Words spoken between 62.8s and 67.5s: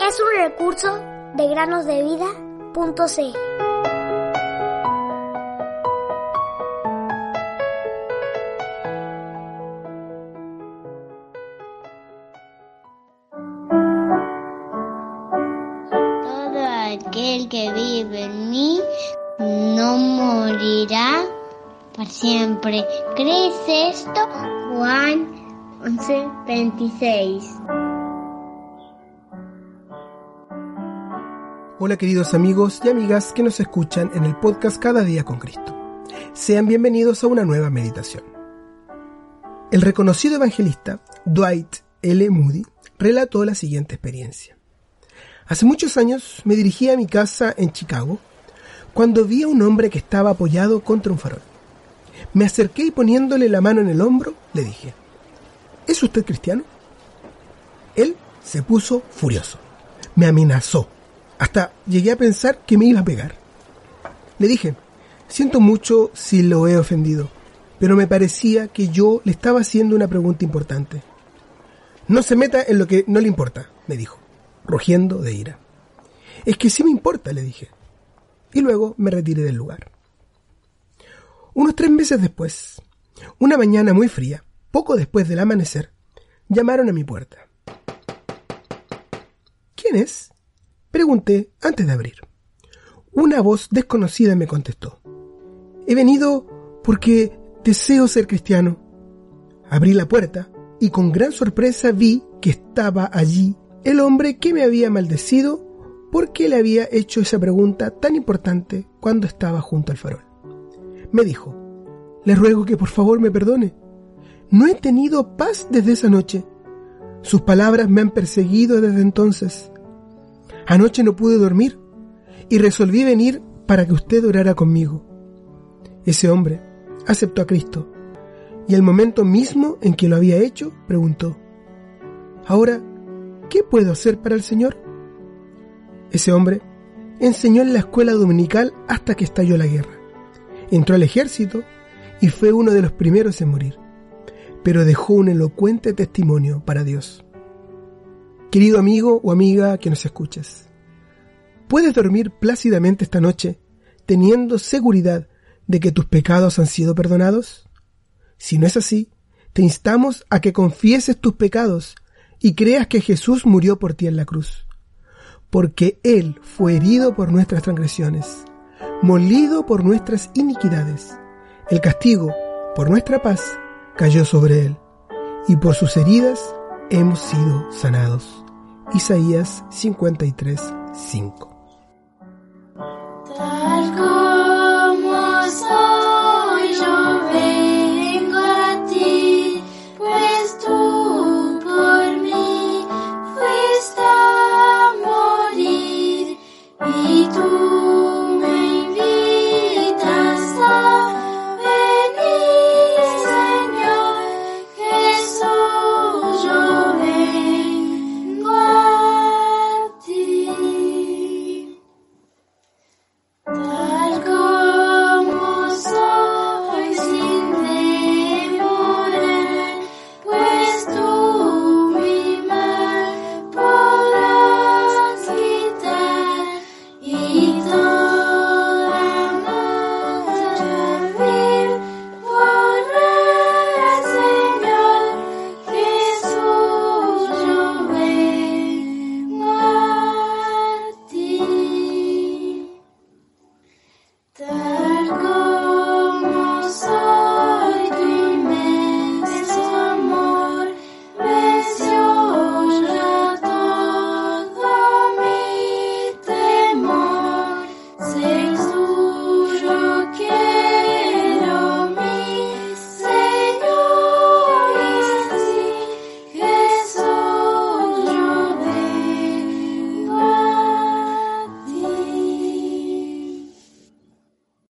iba a pegar. Le dije, siento mucho si lo he ofendido,